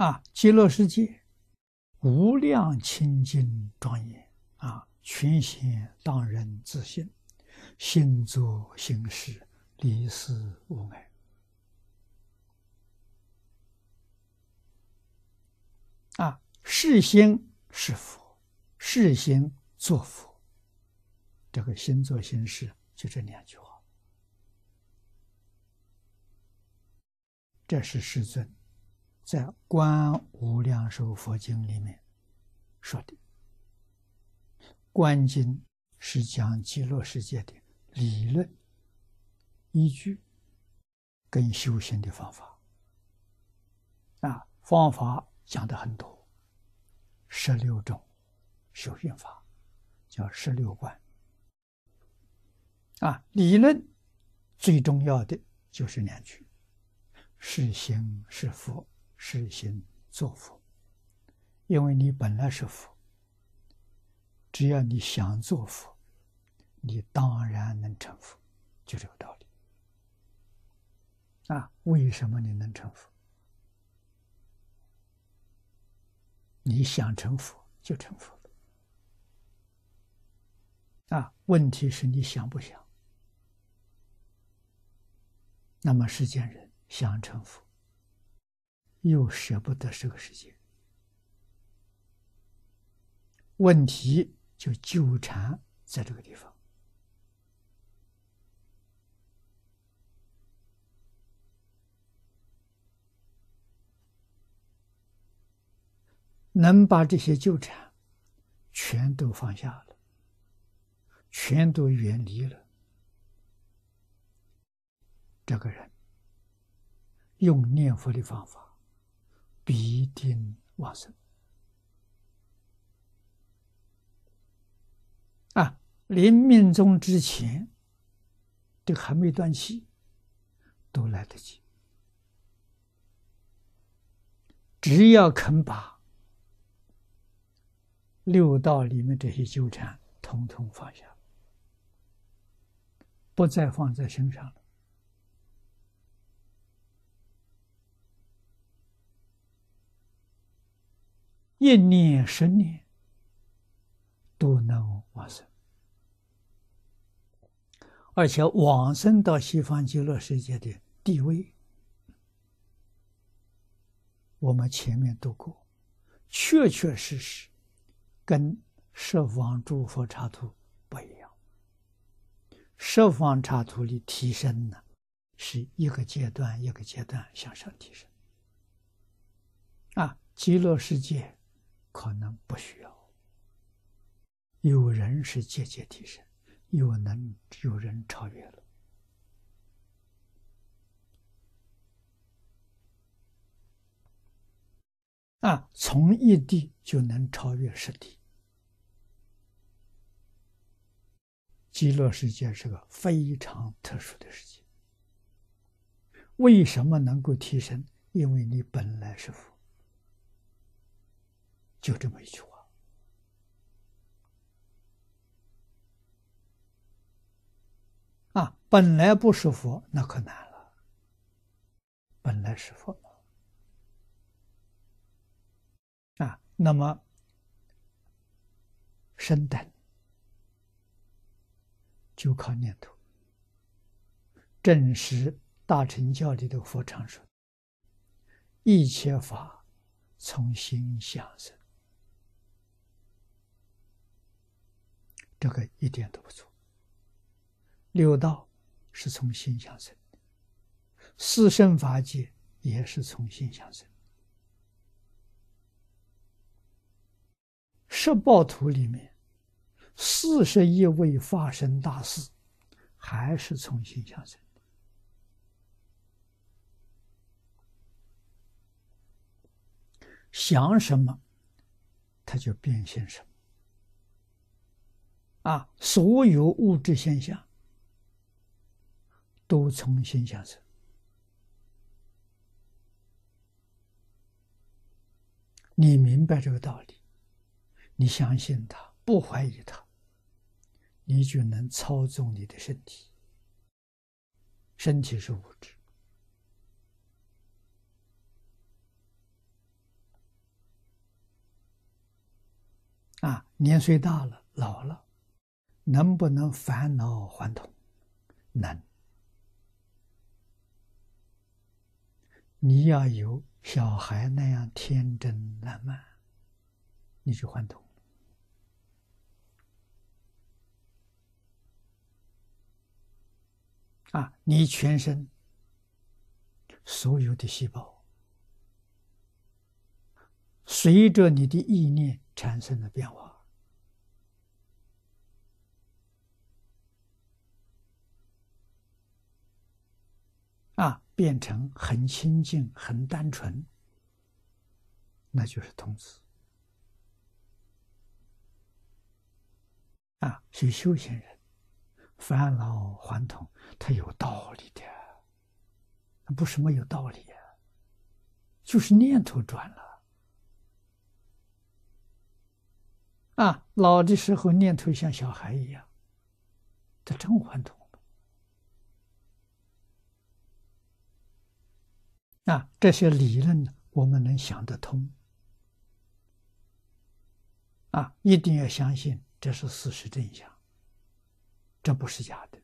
[0.00, 1.20] 啊，极乐世界
[2.00, 7.12] 无量清净庄严啊，全显当人自信，
[7.76, 11.10] 心作心事，离思无碍
[16.16, 18.38] 啊，是心是佛，
[18.78, 20.40] 是心作佛，
[21.52, 23.82] 这个心作心事就这两句话，
[27.68, 28.50] 这是世尊。
[29.30, 32.02] 在《观无量寿佛经》里面
[32.80, 33.16] 说的，
[34.90, 35.64] 观经
[36.00, 37.54] 是讲极乐世界的
[37.92, 38.52] 理论
[39.70, 40.20] 依据
[41.30, 42.58] 跟修行的方法。
[44.22, 46.28] 啊，方法讲的很多，
[47.28, 48.04] 十六种
[48.72, 49.44] 修行法
[50.08, 51.00] 叫十六观。
[52.98, 53.80] 啊，理论
[54.58, 55.38] 最重要的
[55.70, 56.44] 就是两句：
[57.38, 58.84] 是行是佛。
[59.22, 60.58] 实行做佛，
[61.66, 62.96] 因为你本来是佛，
[64.50, 65.94] 只要你想做佛，
[66.80, 68.38] 你当然能成佛，
[68.86, 69.46] 就这个道理。
[71.54, 73.10] 啊，为什么你能成佛？
[76.62, 78.34] 你想成佛就成佛
[81.08, 81.18] 了。
[81.18, 82.82] 啊，问题是你想不想？
[85.82, 87.62] 那么世间人想成佛。
[89.00, 90.54] 又舍不得这个世界，
[93.56, 96.54] 问题就纠缠在这个地方。
[106.52, 107.92] 能把这些纠缠
[108.72, 109.96] 全都放下了，
[111.30, 112.66] 全都远离了，
[115.46, 115.90] 这个人
[117.38, 118.69] 用念佛的方法。
[119.70, 121.14] 必定往生
[125.52, 125.78] 啊！
[126.08, 127.70] 临命终之前，
[128.84, 129.86] 这还没断气，
[130.90, 131.62] 都来得及。
[134.80, 136.00] 只要肯把
[138.24, 141.16] 六道里面这些纠缠统统放下，
[143.36, 144.54] 不再放在身上了。
[151.60, 152.86] 一念十年
[154.38, 155.46] 都能往生，
[158.14, 161.52] 而且往生到西方极乐世界的地位，
[164.38, 165.66] 我们前面读过，
[166.30, 167.50] 确确实实
[168.24, 168.58] 跟
[168.94, 170.54] 十方诸佛刹土
[170.88, 171.30] 不一样。
[172.78, 174.82] 十方刹土的提升呢，
[175.36, 178.08] 是一个阶段一个阶段向上提升。
[179.96, 181.36] 啊，极乐世界。
[181.92, 183.10] 可能不需要，
[184.60, 186.24] 有人是节节提升，
[186.68, 188.62] 有能有人超越了
[195.40, 195.70] 啊！
[195.72, 198.18] 从一地就能超越十地，
[201.72, 204.62] 极乐世界是个非常特殊的世界。
[206.36, 207.84] 为什么能够提升？
[208.12, 209.49] 因为你本来是佛。
[211.80, 212.48] 就这么一句话
[218.32, 218.56] 啊！
[218.68, 220.72] 本来不是佛，那可难了。
[222.22, 222.92] 本来是佛
[226.18, 227.02] 啊，那么
[229.16, 229.72] 生等
[232.14, 232.94] 就靠念头。
[234.62, 237.24] 正是大乘教里的佛常说
[238.62, 239.64] ：“一切法
[240.18, 241.58] 从心想生。”
[245.40, 246.48] 这个一点都不错。
[247.92, 248.48] 六道
[248.92, 249.96] 是从心想生，
[251.16, 253.88] 四圣法界也是从心想生。
[257.88, 259.16] 十报图里面，
[259.96, 262.30] 四十一位发生大事，
[262.96, 264.40] 还是从心想生。
[270.30, 271.20] 想什么，
[272.24, 273.29] 它就变现什么。
[275.42, 277.48] 啊，所有物质现象
[279.46, 280.60] 都从心下生。
[285.74, 287.00] 你明白这个道理，
[287.96, 289.82] 你相信他，不怀疑他，
[291.04, 293.10] 你就能操纵你的身体。
[294.76, 295.74] 身体是物质，
[303.20, 305.06] 啊，年岁大了，老了。
[305.84, 307.72] 能不能返老还童？
[308.52, 308.82] 能。
[312.58, 315.98] 你要有小孩那样天真烂漫，
[317.22, 317.82] 你就还童。
[324.12, 325.28] 啊，你全身
[326.84, 328.04] 所有的细胞，
[330.66, 333.39] 随着你的意念产生了变化，
[341.20, 343.62] 变成很清净、很单纯，
[345.30, 346.18] 那就是童子。
[350.20, 351.38] 啊，是修行人。
[352.16, 353.46] 返老还童，
[353.78, 354.82] 它有道理的，
[356.34, 357.36] 不是没有道理啊，
[358.64, 360.02] 就是念头转了
[363.34, 363.66] 啊。
[363.74, 365.86] 老的时候念头像小孩一样，
[367.04, 367.78] 他真还童
[372.44, 372.68] 啊。
[372.80, 375.10] 这些理论我们能想得通
[377.90, 380.50] 啊，一定要相信这是事实真相。
[381.82, 382.58] 这不是假的。